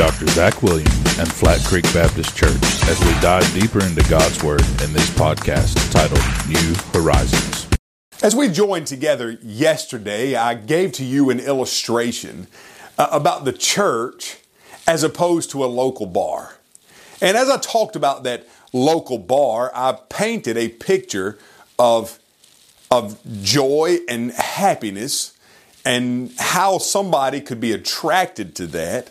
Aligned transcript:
Dr. 0.00 0.28
Zach 0.28 0.62
Williams 0.62 1.18
and 1.18 1.30
Flat 1.30 1.62
Creek 1.66 1.84
Baptist 1.92 2.34
Church 2.34 2.48
as 2.88 2.98
we 3.00 3.12
dive 3.20 3.44
deeper 3.52 3.84
into 3.84 4.02
God's 4.08 4.42
Word 4.42 4.62
in 4.82 4.94
this 4.94 5.10
podcast 5.10 5.92
titled 5.92 6.22
New 6.48 6.74
Horizons. 6.98 7.68
As 8.22 8.34
we 8.34 8.48
joined 8.48 8.86
together 8.86 9.32
yesterday, 9.42 10.36
I 10.36 10.54
gave 10.54 10.92
to 10.92 11.04
you 11.04 11.28
an 11.28 11.38
illustration 11.38 12.46
uh, 12.96 13.08
about 13.12 13.44
the 13.44 13.52
church 13.52 14.38
as 14.86 15.02
opposed 15.02 15.50
to 15.50 15.62
a 15.62 15.66
local 15.66 16.06
bar. 16.06 16.56
And 17.20 17.36
as 17.36 17.50
I 17.50 17.58
talked 17.58 17.94
about 17.94 18.22
that 18.22 18.48
local 18.72 19.18
bar, 19.18 19.70
I 19.74 19.98
painted 20.08 20.56
a 20.56 20.70
picture 20.70 21.38
of, 21.78 22.18
of 22.90 23.20
joy 23.42 23.98
and 24.08 24.32
happiness 24.32 25.36
and 25.84 26.32
how 26.38 26.78
somebody 26.78 27.42
could 27.42 27.60
be 27.60 27.72
attracted 27.72 28.54
to 28.54 28.66
that. 28.68 29.10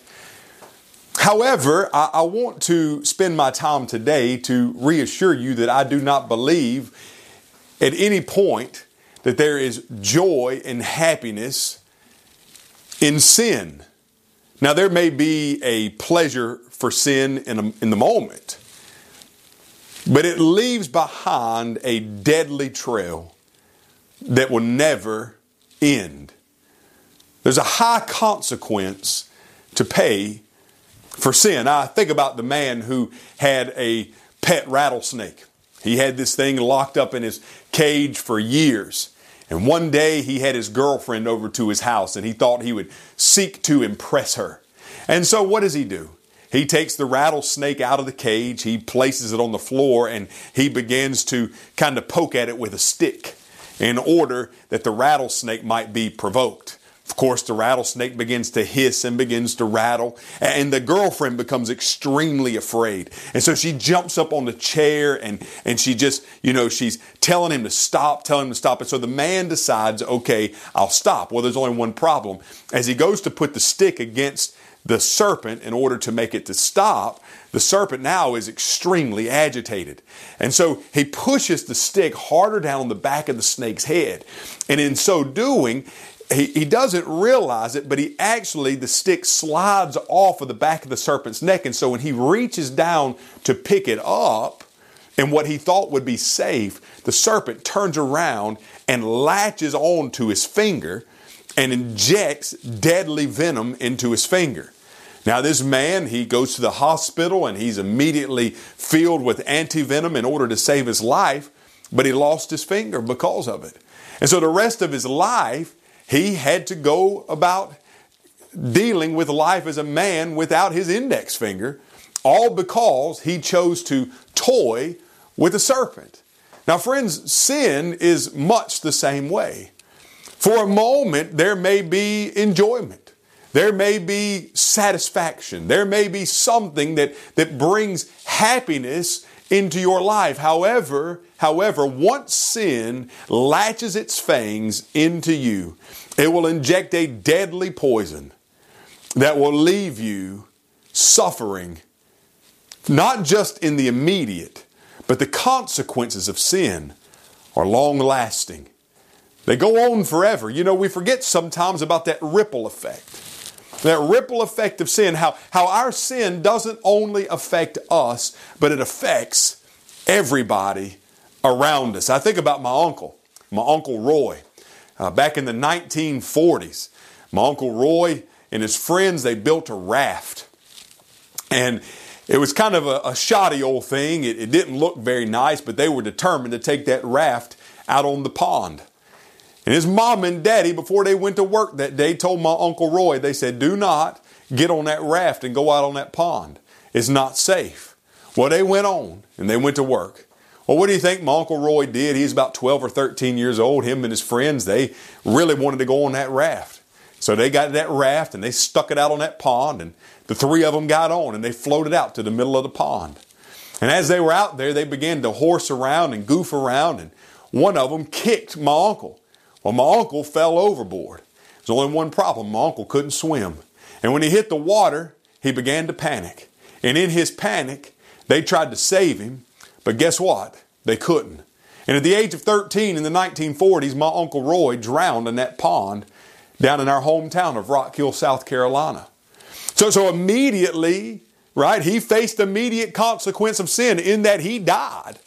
However, 1.19 1.89
I, 1.93 2.11
I, 2.13 2.21
want 2.21 2.61
to 2.61 3.03
spend 3.03 3.35
my 3.35 3.51
time 3.51 3.85
today 3.87 4.37
to 4.37 4.71
reassure 4.77 5.33
you 5.33 5.53
that 5.55 5.67
I 5.67 5.83
do 5.83 5.99
not 5.99 6.29
believe 6.29 6.95
at 7.81 7.93
any 7.93 8.21
point 8.21 8.85
that 9.23 9.35
there 9.35 9.57
is 9.57 9.85
joy 9.99 10.61
and 10.63 10.81
happiness 10.81 11.83
in 13.01 13.19
sin. 13.19 13.83
Now, 14.61 14.71
there 14.71 14.89
may 14.89 15.09
be 15.09 15.61
a 15.61 15.89
pleasure 15.89 16.61
for 16.69 16.89
sin 16.89 17.39
in, 17.39 17.59
a, 17.59 17.73
in 17.81 17.89
the 17.89 17.97
moment, 17.97 18.57
but 20.07 20.25
it 20.25 20.39
leaves 20.39 20.87
behind 20.87 21.79
a 21.83 21.99
deadly 21.99 22.69
trail 22.69 23.35
that 24.21 24.49
will 24.49 24.61
never 24.61 25.35
end. 25.81 26.31
There's 27.43 27.57
a 27.57 27.63
high 27.63 28.05
consequence 28.07 29.29
to 29.75 29.83
pay 29.83 30.43
for 31.19 31.33
sin. 31.33 31.67
I 31.67 31.85
think 31.85 32.09
about 32.09 32.37
the 32.37 32.43
man 32.43 32.81
who 32.81 33.11
had 33.37 33.73
a 33.75 34.09
pet 34.41 34.67
rattlesnake. 34.67 35.45
He 35.83 35.97
had 35.97 36.17
this 36.17 36.35
thing 36.35 36.57
locked 36.57 36.97
up 36.97 37.13
in 37.13 37.23
his 37.23 37.41
cage 37.71 38.17
for 38.17 38.39
years. 38.39 39.09
And 39.49 39.65
one 39.65 39.89
day 39.89 40.21
he 40.21 40.39
had 40.39 40.55
his 40.55 40.69
girlfriend 40.69 41.27
over 41.27 41.49
to 41.49 41.69
his 41.69 41.81
house 41.81 42.15
and 42.15 42.25
he 42.25 42.33
thought 42.33 42.61
he 42.61 42.73
would 42.73 42.91
seek 43.15 43.61
to 43.63 43.81
impress 43.81 44.35
her. 44.35 44.61
And 45.07 45.25
so 45.25 45.41
what 45.41 45.61
does 45.61 45.73
he 45.73 45.83
do? 45.83 46.11
He 46.51 46.65
takes 46.65 46.95
the 46.95 47.05
rattlesnake 47.05 47.79
out 47.79 47.99
of 47.99 48.05
the 48.05 48.11
cage, 48.11 48.63
he 48.63 48.77
places 48.77 49.33
it 49.33 49.39
on 49.39 49.51
the 49.51 49.59
floor, 49.59 50.07
and 50.07 50.27
he 50.53 50.67
begins 50.67 51.23
to 51.25 51.51
kind 51.75 51.95
of 51.97 52.07
poke 52.07 52.33
at 52.33 52.49
it 52.49 52.57
with 52.57 52.73
a 52.73 52.79
stick 52.79 53.35
in 53.79 53.99
order 53.99 54.49
that 54.69 54.83
the 54.83 54.89
rattlesnake 54.89 55.63
might 55.63 55.93
be 55.93 56.09
provoked. 56.09 56.78
Of 57.09 57.15
course, 57.15 57.41
the 57.41 57.53
rattlesnake 57.53 58.17
begins 58.17 58.51
to 58.51 58.63
hiss 58.63 59.03
and 59.03 59.17
begins 59.17 59.55
to 59.55 59.65
rattle, 59.65 60.17
and 60.39 60.71
the 60.71 60.79
girlfriend 60.79 61.37
becomes 61.37 61.69
extremely 61.69 62.55
afraid. 62.55 63.09
And 63.33 63.41
so 63.41 63.55
she 63.55 63.73
jumps 63.73 64.17
up 64.19 64.31
on 64.31 64.45
the 64.45 64.53
chair 64.53 65.21
and, 65.21 65.45
and 65.65 65.79
she 65.79 65.95
just, 65.95 66.23
you 66.43 66.53
know, 66.53 66.69
she's 66.69 66.99
telling 67.19 67.51
him 67.51 67.63
to 67.63 67.69
stop, 67.71 68.23
telling 68.23 68.45
him 68.45 68.51
to 68.51 68.55
stop. 68.55 68.79
And 68.79 68.87
so 68.87 68.99
the 68.99 69.07
man 69.07 69.47
decides, 69.47 70.03
okay, 70.03 70.53
I'll 70.75 70.89
stop. 70.89 71.31
Well, 71.31 71.41
there's 71.41 71.57
only 71.57 71.75
one 71.75 71.93
problem. 71.93 72.39
As 72.71 72.85
he 72.85 72.93
goes 72.93 73.21
to 73.21 73.31
put 73.31 73.55
the 73.55 73.59
stick 73.59 73.99
against 73.99 74.55
the 74.85 74.99
serpent 74.99 75.63
in 75.63 75.73
order 75.73 75.97
to 75.97 76.11
make 76.11 76.33
it 76.33 76.45
to 76.45 76.53
stop, 76.53 77.21
the 77.51 77.59
serpent 77.59 78.03
now 78.03 78.35
is 78.35 78.47
extremely 78.47 79.29
agitated. 79.29 80.03
And 80.39 80.53
so 80.53 80.83
he 80.93 81.05
pushes 81.05 81.65
the 81.65 81.75
stick 81.75 82.15
harder 82.15 82.59
down 82.59 82.81
on 82.81 82.87
the 82.87 82.95
back 82.95 83.29
of 83.29 83.35
the 83.35 83.41
snake's 83.41 83.85
head. 83.85 84.23
And 84.69 84.79
in 84.79 84.95
so 84.95 85.23
doing, 85.23 85.85
he, 86.31 86.47
he 86.47 86.65
doesn't 86.65 87.07
realize 87.07 87.75
it, 87.75 87.89
but 87.89 87.99
he 87.99 88.15
actually, 88.19 88.75
the 88.75 88.87
stick 88.87 89.25
slides 89.25 89.97
off 90.07 90.41
of 90.41 90.47
the 90.47 90.53
back 90.53 90.83
of 90.83 90.89
the 90.89 90.97
serpent's 90.97 91.41
neck. 91.41 91.65
And 91.65 91.75
so 91.75 91.89
when 91.89 92.01
he 92.01 92.11
reaches 92.11 92.69
down 92.69 93.15
to 93.43 93.53
pick 93.53 93.87
it 93.87 93.99
up, 94.03 94.63
and 95.17 95.33
what 95.33 95.47
he 95.47 95.57
thought 95.57 95.91
would 95.91 96.05
be 96.05 96.15
safe, 96.15 97.03
the 97.03 97.11
serpent 97.11 97.65
turns 97.65 97.97
around 97.97 98.57
and 98.87 99.03
latches 99.03 99.75
onto 99.75 100.27
his 100.27 100.45
finger 100.45 101.03
and 101.57 101.73
injects 101.73 102.51
deadly 102.51 103.25
venom 103.25 103.75
into 103.81 104.11
his 104.11 104.25
finger. 104.25 104.71
Now, 105.25 105.41
this 105.41 105.61
man, 105.61 106.07
he 106.07 106.25
goes 106.25 106.55
to 106.55 106.61
the 106.61 106.71
hospital 106.71 107.45
and 107.45 107.57
he's 107.57 107.77
immediately 107.77 108.51
filled 108.51 109.21
with 109.21 109.43
anti-venom 109.45 110.15
in 110.15 110.23
order 110.23 110.47
to 110.47 110.55
save 110.55 110.85
his 110.85 111.01
life, 111.01 111.49
but 111.91 112.05
he 112.05 112.13
lost 112.13 112.49
his 112.49 112.63
finger 112.63 113.01
because 113.01 113.49
of 113.49 113.65
it. 113.65 113.75
And 114.21 114.29
so 114.29 114.39
the 114.39 114.47
rest 114.47 114.81
of 114.81 114.93
his 114.93 115.05
life, 115.05 115.75
he 116.09 116.33
had 116.33 116.65
to 116.67 116.75
go 116.75 117.23
about 117.29 117.75
dealing 118.71 119.13
with 119.13 119.29
life 119.29 119.67
as 119.67 119.77
a 119.77 119.83
man 119.83 120.35
without 120.35 120.71
his 120.71 120.89
index 120.89 121.35
finger, 121.35 121.79
all 122.23 122.49
because 122.49 123.21
he 123.21 123.39
chose 123.39 123.83
to 123.83 124.09
toy 124.33 124.95
with 125.37 125.53
a 125.53 125.59
serpent. 125.59 126.23
Now, 126.67 126.79
friends, 126.79 127.31
sin 127.31 127.93
is 127.99 128.33
much 128.33 128.81
the 128.81 128.91
same 128.91 129.29
way. 129.29 129.71
For 130.23 130.63
a 130.63 130.67
moment, 130.67 131.37
there 131.37 131.55
may 131.55 131.83
be 131.83 132.31
enjoyment. 132.35 133.13
There 133.53 133.73
may 133.73 133.99
be 133.99 134.49
satisfaction. 134.53 135.67
There 135.67 135.85
may 135.85 136.07
be 136.07 136.25
something 136.25 136.95
that, 136.95 137.13
that 137.35 137.57
brings 137.57 138.09
happiness 138.23 139.25
into 139.49 139.79
your 139.79 140.01
life. 140.01 140.37
However, 140.37 141.21
however, 141.37 141.85
once 141.85 142.33
sin 142.33 143.09
latches 143.27 143.95
its 143.95 144.19
fangs 144.19 144.87
into 144.93 145.33
you, 145.33 145.77
it 146.17 146.31
will 146.31 146.45
inject 146.45 146.93
a 146.93 147.07
deadly 147.07 147.71
poison 147.71 148.31
that 149.15 149.37
will 149.37 149.53
leave 149.53 149.99
you 149.99 150.47
suffering, 150.91 151.79
not 152.87 153.23
just 153.23 153.57
in 153.59 153.75
the 153.75 153.87
immediate, 153.87 154.65
but 155.07 155.19
the 155.19 155.27
consequences 155.27 156.27
of 156.27 156.37
sin 156.37 156.93
are 157.55 157.65
long 157.65 157.97
lasting. 157.97 158.67
They 159.45 159.55
go 159.55 159.91
on 159.91 160.03
forever. 160.03 160.49
You 160.49 160.63
know, 160.63 160.75
we 160.75 160.87
forget 160.87 161.23
sometimes 161.23 161.81
about 161.81 162.05
that 162.05 162.19
ripple 162.21 162.67
effect. 162.67 163.28
That 163.83 163.99
ripple 163.99 164.41
effect 164.41 164.81
of 164.81 164.89
sin, 164.89 165.15
how, 165.15 165.37
how 165.51 165.67
our 165.67 165.91
sin 165.91 166.41
doesn't 166.41 166.79
only 166.83 167.27
affect 167.27 167.77
us, 167.89 168.35
but 168.59 168.71
it 168.71 168.79
affects 168.79 169.63
everybody 170.05 170.97
around 171.43 171.95
us. 171.95 172.09
I 172.09 172.19
think 172.19 172.37
about 172.37 172.61
my 172.61 172.83
uncle, 172.83 173.17
my 173.51 173.63
Uncle 173.65 173.99
Roy. 173.99 174.41
Uh, 174.97 175.09
back 175.09 175.37
in 175.37 175.45
the 175.45 175.53
1940s, 175.53 176.89
my 177.31 177.47
Uncle 177.47 177.73
Roy 177.73 178.23
and 178.51 178.61
his 178.61 178.75
friends, 178.75 179.23
they 179.23 179.35
built 179.35 179.69
a 179.69 179.73
raft. 179.73 180.47
And 181.49 181.81
it 182.27 182.37
was 182.37 182.51
kind 182.51 182.75
of 182.75 182.85
a, 182.85 183.01
a 183.05 183.15
shoddy 183.15 183.63
old 183.63 183.85
thing. 183.85 184.23
It, 184.23 184.37
it 184.37 184.51
didn't 184.51 184.77
look 184.77 184.97
very 184.97 185.25
nice, 185.25 185.61
but 185.61 185.77
they 185.77 185.87
were 185.87 186.01
determined 186.01 186.51
to 186.51 186.59
take 186.59 186.85
that 186.85 187.03
raft 187.05 187.55
out 187.87 188.05
on 188.05 188.23
the 188.23 188.29
pond. 188.29 188.81
And 189.65 189.75
his 189.75 189.85
mom 189.85 190.23
and 190.23 190.43
daddy, 190.43 190.71
before 190.71 191.03
they 191.03 191.15
went 191.15 191.35
to 191.35 191.43
work 191.43 191.77
that 191.77 191.95
day, 191.95 192.15
told 192.15 192.41
my 192.41 192.55
Uncle 192.57 192.89
Roy, 192.89 193.19
they 193.19 193.33
said, 193.33 193.59
do 193.59 193.75
not 193.75 194.23
get 194.55 194.71
on 194.71 194.85
that 194.85 195.01
raft 195.01 195.43
and 195.43 195.53
go 195.53 195.71
out 195.71 195.83
on 195.83 195.93
that 195.95 196.13
pond. 196.13 196.59
It's 196.93 197.09
not 197.09 197.37
safe. 197.37 197.95
Well, 198.35 198.49
they 198.49 198.63
went 198.63 198.87
on 198.87 199.23
and 199.37 199.49
they 199.49 199.57
went 199.57 199.75
to 199.75 199.83
work. 199.83 200.27
Well, 200.65 200.77
what 200.77 200.87
do 200.87 200.93
you 200.93 200.99
think 200.99 201.23
my 201.23 201.35
Uncle 201.35 201.57
Roy 201.57 201.87
did? 201.87 202.15
He's 202.15 202.31
about 202.31 202.53
12 202.53 202.83
or 202.83 202.89
13 202.89 203.37
years 203.37 203.59
old. 203.59 203.83
Him 203.83 204.03
and 204.03 204.11
his 204.11 204.21
friends, 204.21 204.65
they 204.65 204.93
really 205.25 205.55
wanted 205.55 205.77
to 205.79 205.85
go 205.85 206.05
on 206.05 206.11
that 206.13 206.29
raft. 206.29 206.81
So 207.19 207.35
they 207.35 207.49
got 207.49 207.73
that 207.73 207.89
raft 207.89 208.33
and 208.33 208.43
they 208.43 208.51
stuck 208.51 208.91
it 208.91 208.97
out 208.97 209.11
on 209.11 209.19
that 209.19 209.39
pond 209.39 209.81
and 209.81 209.93
the 210.27 210.35
three 210.35 210.63
of 210.63 210.73
them 210.73 210.87
got 210.87 211.11
on 211.11 211.35
and 211.35 211.43
they 211.43 211.51
floated 211.51 211.93
out 211.93 212.15
to 212.15 212.23
the 212.23 212.31
middle 212.31 212.55
of 212.55 212.63
the 212.63 212.69
pond. 212.69 213.19
And 213.81 213.91
as 213.91 214.07
they 214.07 214.19
were 214.19 214.31
out 214.31 214.57
there, 214.57 214.73
they 214.73 214.83
began 214.83 215.21
to 215.23 215.31
horse 215.31 215.69
around 215.69 216.13
and 216.13 216.25
goof 216.25 216.53
around 216.53 216.99
and 216.99 217.11
one 217.51 217.77
of 217.77 217.89
them 217.89 218.05
kicked 218.05 218.55
my 218.55 218.89
uncle. 218.89 219.18
Well, 219.63 219.73
my 219.73 219.99
uncle 219.99 220.23
fell 220.23 220.57
overboard. 220.57 221.21
There's 221.57 221.69
only 221.69 221.93
one 221.93 222.11
problem. 222.11 222.51
My 222.51 222.65
uncle 222.65 222.85
couldn't 222.85 223.11
swim. 223.11 223.59
And 224.01 224.13
when 224.13 224.21
he 224.21 224.29
hit 224.29 224.49
the 224.49 224.55
water, 224.55 225.15
he 225.41 225.51
began 225.51 225.87
to 225.87 225.93
panic. 225.93 226.49
And 226.81 226.97
in 226.97 227.09
his 227.09 227.31
panic, 227.31 227.95
they 228.27 228.41
tried 228.41 228.71
to 228.71 228.77
save 228.77 229.19
him, 229.19 229.45
but 229.83 229.97
guess 229.97 230.19
what? 230.19 230.63
They 230.85 230.95
couldn't. 230.95 231.41
And 231.87 231.97
at 231.97 232.03
the 232.03 232.13
age 232.13 232.33
of 232.33 232.41
13 232.41 232.95
in 232.95 233.03
the 233.03 233.09
1940s, 233.09 233.95
my 233.95 234.11
Uncle 234.13 234.43
Roy 234.43 234.77
drowned 234.77 235.27
in 235.27 235.35
that 235.35 235.57
pond 235.57 236.05
down 236.61 236.79
in 236.79 236.87
our 236.87 237.01
hometown 237.01 237.57
of 237.57 237.69
Rock 237.69 237.95
Hill, 237.95 238.11
South 238.11 238.45
Carolina. 238.45 239.07
So, 239.75 239.89
so 239.89 240.09
immediately, 240.09 241.23
right, 241.55 241.81
he 241.81 241.99
faced 241.99 242.39
immediate 242.39 242.93
consequence 242.93 243.59
of 243.59 243.69
sin 243.69 243.97
in 243.97 244.21
that 244.21 244.41
he 244.41 244.59
died. 244.59 245.19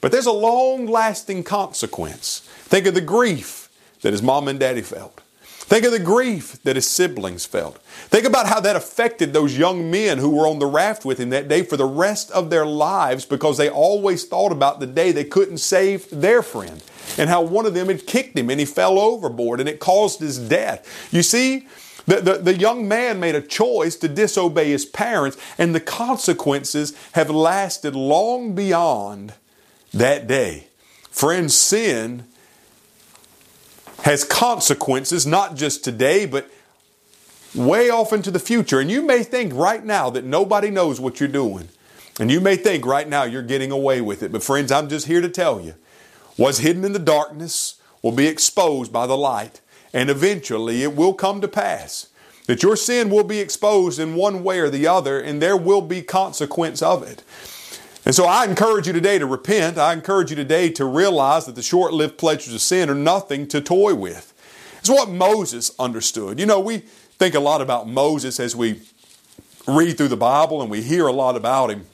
But 0.00 0.12
there's 0.12 0.26
a 0.26 0.32
long 0.32 0.86
lasting 0.86 1.44
consequence. 1.44 2.40
Think 2.62 2.86
of 2.86 2.94
the 2.94 3.00
grief 3.00 3.67
that 4.02 4.12
his 4.12 4.22
mom 4.22 4.48
and 4.48 4.58
daddy 4.58 4.82
felt. 4.82 5.20
Think 5.40 5.84
of 5.84 5.92
the 5.92 5.98
grief 5.98 6.62
that 6.62 6.76
his 6.76 6.88
siblings 6.88 7.44
felt. 7.44 7.76
Think 8.08 8.24
about 8.24 8.46
how 8.46 8.58
that 8.60 8.74
affected 8.74 9.32
those 9.32 9.58
young 9.58 9.90
men 9.90 10.16
who 10.16 10.30
were 10.30 10.46
on 10.46 10.58
the 10.58 10.66
raft 10.66 11.04
with 11.04 11.18
him 11.18 11.28
that 11.30 11.48
day 11.48 11.62
for 11.62 11.76
the 11.76 11.84
rest 11.84 12.30
of 12.30 12.48
their 12.48 12.64
lives 12.64 13.26
because 13.26 13.58
they 13.58 13.68
always 13.68 14.24
thought 14.24 14.50
about 14.50 14.80
the 14.80 14.86
day 14.86 15.12
they 15.12 15.24
couldn't 15.24 15.58
save 15.58 16.08
their 16.10 16.42
friend 16.42 16.82
and 17.18 17.28
how 17.28 17.42
one 17.42 17.66
of 17.66 17.74
them 17.74 17.88
had 17.88 18.06
kicked 18.06 18.38
him 18.38 18.48
and 18.48 18.60
he 18.60 18.64
fell 18.64 18.98
overboard 18.98 19.60
and 19.60 19.68
it 19.68 19.78
caused 19.78 20.20
his 20.20 20.38
death. 20.38 21.08
You 21.12 21.22
see, 21.22 21.66
The, 22.06 22.22
the, 22.22 22.34
the 22.38 22.54
young 22.56 22.88
man 22.88 23.20
made 23.20 23.34
a 23.34 23.42
choice 23.42 23.94
to 23.96 24.08
disobey 24.08 24.70
his 24.70 24.86
parents, 24.86 25.36
and 25.58 25.74
the 25.74 25.80
consequences 25.80 26.94
have 27.12 27.28
lasted 27.28 27.94
long 27.94 28.54
beyond 28.54 29.34
that 29.92 30.26
day. 30.26 30.68
Friends, 31.10 31.54
sin 31.54 32.24
has 34.02 34.24
consequences, 34.24 35.26
not 35.26 35.56
just 35.56 35.84
today, 35.84 36.26
but 36.26 36.50
way 37.54 37.90
off 37.90 38.12
into 38.12 38.30
the 38.30 38.38
future. 38.38 38.80
And 38.80 38.90
you 38.90 39.02
may 39.02 39.22
think 39.22 39.52
right 39.54 39.84
now 39.84 40.10
that 40.10 40.24
nobody 40.24 40.70
knows 40.70 41.00
what 41.00 41.20
you're 41.20 41.28
doing. 41.28 41.68
And 42.20 42.30
you 42.30 42.40
may 42.40 42.56
think 42.56 42.84
right 42.84 43.08
now 43.08 43.24
you're 43.24 43.42
getting 43.42 43.70
away 43.70 44.00
with 44.00 44.22
it. 44.22 44.32
But 44.32 44.42
friends, 44.42 44.72
I'm 44.72 44.88
just 44.88 45.06
here 45.06 45.20
to 45.20 45.28
tell 45.28 45.60
you 45.60 45.74
what's 46.36 46.58
hidden 46.58 46.84
in 46.84 46.92
the 46.92 46.98
darkness 46.98 47.80
will 48.02 48.12
be 48.12 48.26
exposed 48.26 48.92
by 48.92 49.06
the 49.06 49.16
light. 49.16 49.60
And 49.92 50.10
eventually 50.10 50.82
it 50.82 50.94
will 50.94 51.14
come 51.14 51.40
to 51.40 51.48
pass 51.48 52.08
that 52.46 52.62
your 52.62 52.76
sin 52.76 53.10
will 53.10 53.24
be 53.24 53.40
exposed 53.40 53.98
in 53.98 54.14
one 54.14 54.42
way 54.42 54.58
or 54.58 54.70
the 54.70 54.86
other, 54.86 55.20
and 55.20 55.40
there 55.40 55.56
will 55.56 55.82
be 55.82 56.00
consequence 56.00 56.80
of 56.80 57.02
it. 57.02 57.22
And 58.08 58.14
so 58.14 58.24
I 58.24 58.46
encourage 58.46 58.86
you 58.86 58.94
today 58.94 59.18
to 59.18 59.26
repent. 59.26 59.76
I 59.76 59.92
encourage 59.92 60.30
you 60.30 60.36
today 60.36 60.70
to 60.70 60.86
realize 60.86 61.44
that 61.44 61.56
the 61.56 61.62
short 61.62 61.92
lived 61.92 62.16
pleasures 62.16 62.54
of 62.54 62.62
sin 62.62 62.88
are 62.88 62.94
nothing 62.94 63.46
to 63.48 63.60
toy 63.60 63.94
with. 63.94 64.32
It's 64.78 64.88
what 64.88 65.10
Moses 65.10 65.72
understood. 65.78 66.40
You 66.40 66.46
know, 66.46 66.58
we 66.58 66.78
think 66.78 67.34
a 67.34 67.40
lot 67.40 67.60
about 67.60 67.86
Moses 67.86 68.40
as 68.40 68.56
we 68.56 68.80
read 69.66 69.98
through 69.98 70.08
the 70.08 70.16
Bible 70.16 70.62
and 70.62 70.70
we 70.70 70.80
hear 70.80 71.06
a 71.06 71.12
lot 71.12 71.36
about 71.36 71.70
him. 71.70 71.84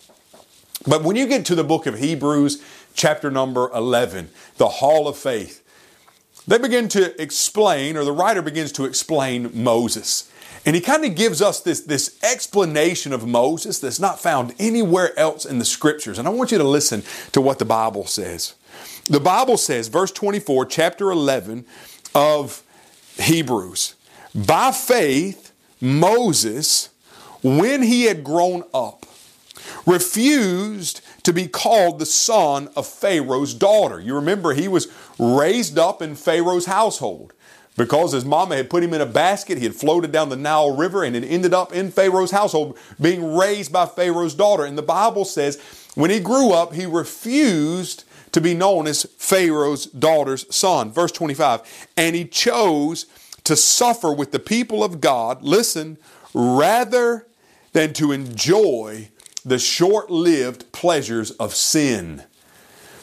But 0.86 1.02
when 1.02 1.16
you 1.16 1.26
get 1.26 1.44
to 1.46 1.56
the 1.56 1.64
book 1.64 1.84
of 1.84 1.98
Hebrews, 1.98 2.62
chapter 2.94 3.28
number 3.28 3.68
11, 3.74 4.30
the 4.56 4.68
Hall 4.68 5.08
of 5.08 5.18
Faith, 5.18 5.64
they 6.46 6.58
begin 6.58 6.86
to 6.90 7.20
explain, 7.20 7.96
or 7.96 8.04
the 8.04 8.12
writer 8.12 8.40
begins 8.40 8.70
to 8.72 8.84
explain 8.84 9.50
Moses. 9.52 10.30
And 10.66 10.74
he 10.74 10.80
kind 10.80 11.04
of 11.04 11.14
gives 11.14 11.42
us 11.42 11.60
this, 11.60 11.80
this 11.80 12.18
explanation 12.22 13.12
of 13.12 13.26
Moses 13.26 13.78
that's 13.80 14.00
not 14.00 14.18
found 14.18 14.54
anywhere 14.58 15.18
else 15.18 15.44
in 15.44 15.58
the 15.58 15.64
scriptures. 15.64 16.18
And 16.18 16.26
I 16.26 16.30
want 16.30 16.52
you 16.52 16.58
to 16.58 16.64
listen 16.64 17.02
to 17.32 17.40
what 17.40 17.58
the 17.58 17.64
Bible 17.66 18.06
says. 18.06 18.54
The 19.06 19.20
Bible 19.20 19.58
says, 19.58 19.88
verse 19.88 20.10
24, 20.10 20.66
chapter 20.66 21.10
11 21.10 21.66
of 22.14 22.62
Hebrews, 23.18 23.94
by 24.34 24.72
faith, 24.72 25.52
Moses, 25.80 26.88
when 27.42 27.82
he 27.82 28.04
had 28.04 28.24
grown 28.24 28.64
up, 28.72 29.04
refused 29.86 31.02
to 31.24 31.32
be 31.32 31.46
called 31.46 31.98
the 31.98 32.06
son 32.06 32.68
of 32.74 32.86
Pharaoh's 32.86 33.52
daughter. 33.54 34.00
You 34.00 34.14
remember 34.14 34.54
he 34.54 34.68
was 34.68 34.88
raised 35.18 35.78
up 35.78 36.00
in 36.00 36.16
Pharaoh's 36.16 36.66
household 36.66 37.32
because 37.76 38.12
his 38.12 38.24
mama 38.24 38.56
had 38.56 38.70
put 38.70 38.82
him 38.82 38.94
in 38.94 39.00
a 39.00 39.06
basket. 39.06 39.58
He 39.58 39.64
had 39.64 39.74
floated 39.74 40.12
down 40.12 40.28
the 40.28 40.36
Nile 40.36 40.76
River 40.76 41.02
and 41.02 41.14
had 41.14 41.24
ended 41.24 41.52
up 41.52 41.72
in 41.72 41.90
Pharaoh's 41.90 42.30
household 42.30 42.78
being 43.00 43.36
raised 43.36 43.72
by 43.72 43.86
Pharaoh's 43.86 44.34
daughter. 44.34 44.64
And 44.64 44.78
the 44.78 44.82
Bible 44.82 45.24
says 45.24 45.60
when 45.94 46.10
he 46.10 46.20
grew 46.20 46.52
up, 46.52 46.72
he 46.72 46.86
refused 46.86 48.04
to 48.32 48.40
be 48.40 48.54
known 48.54 48.86
as 48.86 49.04
Pharaoh's 49.16 49.86
daughter's 49.86 50.52
son. 50.54 50.90
Verse 50.92 51.12
25. 51.12 51.88
And 51.96 52.16
he 52.16 52.24
chose 52.24 53.06
to 53.44 53.56
suffer 53.56 54.12
with 54.12 54.32
the 54.32 54.38
people 54.38 54.82
of 54.82 55.00
God, 55.00 55.42
listen, 55.42 55.98
rather 56.32 57.26
than 57.72 57.92
to 57.94 58.12
enjoy 58.12 59.08
the 59.44 59.58
short 59.58 60.10
lived 60.10 60.72
pleasures 60.72 61.30
of 61.32 61.54
sin. 61.54 62.24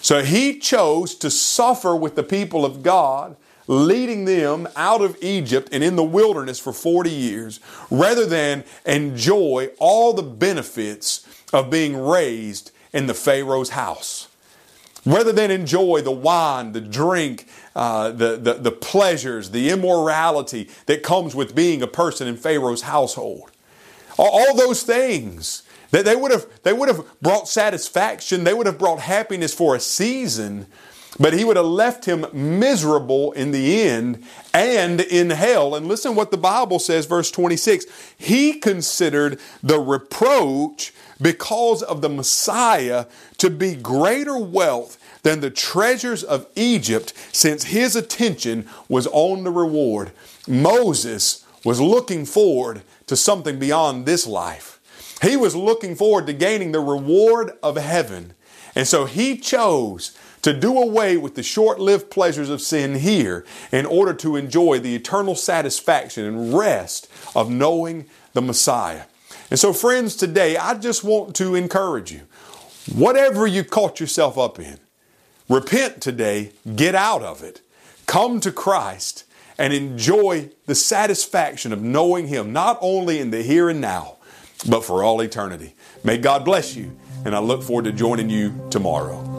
So 0.01 0.23
he 0.23 0.57
chose 0.57 1.13
to 1.15 1.29
suffer 1.29 1.95
with 1.95 2.15
the 2.15 2.23
people 2.23 2.65
of 2.65 2.81
God, 2.81 3.35
leading 3.71 4.25
them 4.25 4.67
out 4.75 5.01
of 5.01 5.17
Egypt 5.21 5.69
and 5.71 5.81
in 5.81 5.95
the 5.95 6.03
wilderness 6.03 6.59
for 6.59 6.73
40 6.73 7.09
years, 7.09 7.61
rather 7.89 8.25
than 8.25 8.65
enjoy 8.85 9.69
all 9.79 10.11
the 10.11 10.21
benefits 10.21 11.25
of 11.53 11.69
being 11.69 11.95
raised 11.95 12.71
in 12.91 13.07
the 13.07 13.13
Pharaoh's 13.13 13.69
house. 13.69 14.27
Rather 15.05 15.31
than 15.31 15.49
enjoy 15.49 16.01
the 16.01 16.11
wine, 16.11 16.73
the 16.73 16.81
drink, 16.81 17.47
uh, 17.73 18.11
the, 18.11 18.35
the, 18.35 18.55
the 18.55 18.71
pleasures, 18.71 19.51
the 19.51 19.69
immorality 19.69 20.69
that 20.85 21.01
comes 21.01 21.33
with 21.33 21.55
being 21.55 21.81
a 21.81 21.87
person 21.87 22.27
in 22.27 22.35
Pharaoh's 22.35 22.81
household. 22.81 23.51
All, 24.17 24.29
all 24.29 24.55
those 24.55 24.83
things 24.83 25.63
that 25.91 26.03
they 26.03 26.15
would 26.15 26.31
have 26.31 26.45
they 26.63 26.73
would 26.73 26.89
have 26.89 27.05
brought 27.21 27.47
satisfaction, 27.47 28.43
they 28.43 28.53
would 28.53 28.67
have 28.67 28.77
brought 28.77 28.99
happiness 28.99 29.53
for 29.53 29.75
a 29.75 29.79
season, 29.79 30.67
but 31.19 31.33
he 31.33 31.43
would 31.43 31.57
have 31.57 31.65
left 31.65 32.05
him 32.05 32.25
miserable 32.31 33.31
in 33.33 33.51
the 33.51 33.81
end 33.81 34.23
and 34.53 35.01
in 35.01 35.29
hell. 35.29 35.75
And 35.75 35.87
listen 35.87 36.15
what 36.15 36.31
the 36.31 36.37
Bible 36.37 36.79
says, 36.79 37.05
verse 37.05 37.29
26. 37.31 37.85
He 38.17 38.53
considered 38.53 39.39
the 39.61 39.79
reproach 39.79 40.93
because 41.21 41.83
of 41.83 42.01
the 42.01 42.09
Messiah 42.09 43.05
to 43.37 43.49
be 43.49 43.75
greater 43.75 44.37
wealth 44.37 44.97
than 45.23 45.41
the 45.41 45.51
treasures 45.51 46.23
of 46.23 46.47
Egypt, 46.55 47.13
since 47.31 47.65
his 47.65 47.95
attention 47.95 48.67
was 48.89 49.05
on 49.07 49.43
the 49.43 49.51
reward. 49.51 50.11
Moses 50.47 51.45
was 51.63 51.79
looking 51.79 52.25
forward 52.25 52.81
to 53.05 53.15
something 53.15 53.59
beyond 53.59 54.05
this 54.05 54.25
life. 54.25 54.79
He 55.21 55.37
was 55.37 55.55
looking 55.55 55.95
forward 55.95 56.25
to 56.25 56.33
gaining 56.33 56.71
the 56.71 56.79
reward 56.79 57.51
of 57.61 57.77
heaven. 57.77 58.33
And 58.73 58.87
so 58.87 59.05
he 59.05 59.37
chose 59.37 60.17
to 60.41 60.53
do 60.53 60.77
away 60.77 61.17
with 61.17 61.35
the 61.35 61.43
short 61.43 61.79
lived 61.79 62.09
pleasures 62.09 62.49
of 62.49 62.61
sin 62.61 62.95
here 62.95 63.45
in 63.71 63.85
order 63.85 64.13
to 64.13 64.35
enjoy 64.35 64.79
the 64.79 64.95
eternal 64.95 65.35
satisfaction 65.35 66.25
and 66.25 66.53
rest 66.53 67.07
of 67.35 67.49
knowing 67.49 68.05
the 68.33 68.41
Messiah. 68.41 69.03
And 69.49 69.59
so, 69.59 69.73
friends, 69.73 70.15
today 70.15 70.57
I 70.57 70.75
just 70.75 71.03
want 71.03 71.35
to 71.37 71.55
encourage 71.55 72.11
you 72.11 72.21
whatever 72.93 73.45
you 73.45 73.63
caught 73.63 73.99
yourself 73.99 74.37
up 74.37 74.59
in, 74.59 74.79
repent 75.49 76.01
today, 76.01 76.51
get 76.75 76.95
out 76.95 77.21
of 77.21 77.43
it, 77.43 77.61
come 78.07 78.39
to 78.39 78.51
Christ, 78.51 79.25
and 79.57 79.73
enjoy 79.73 80.49
the 80.65 80.75
satisfaction 80.75 81.71
of 81.71 81.81
knowing 81.81 82.27
Him, 82.27 82.51
not 82.51 82.79
only 82.81 83.19
in 83.19 83.29
the 83.29 83.43
here 83.43 83.69
and 83.69 83.79
now, 83.79 84.17
but 84.67 84.83
for 84.83 85.03
all 85.03 85.21
eternity. 85.21 85.75
May 86.03 86.17
God 86.17 86.45
bless 86.45 86.75
you, 86.75 86.97
and 87.25 87.35
I 87.35 87.39
look 87.39 87.61
forward 87.61 87.85
to 87.85 87.91
joining 87.91 88.29
you 88.29 88.53
tomorrow. 88.71 89.30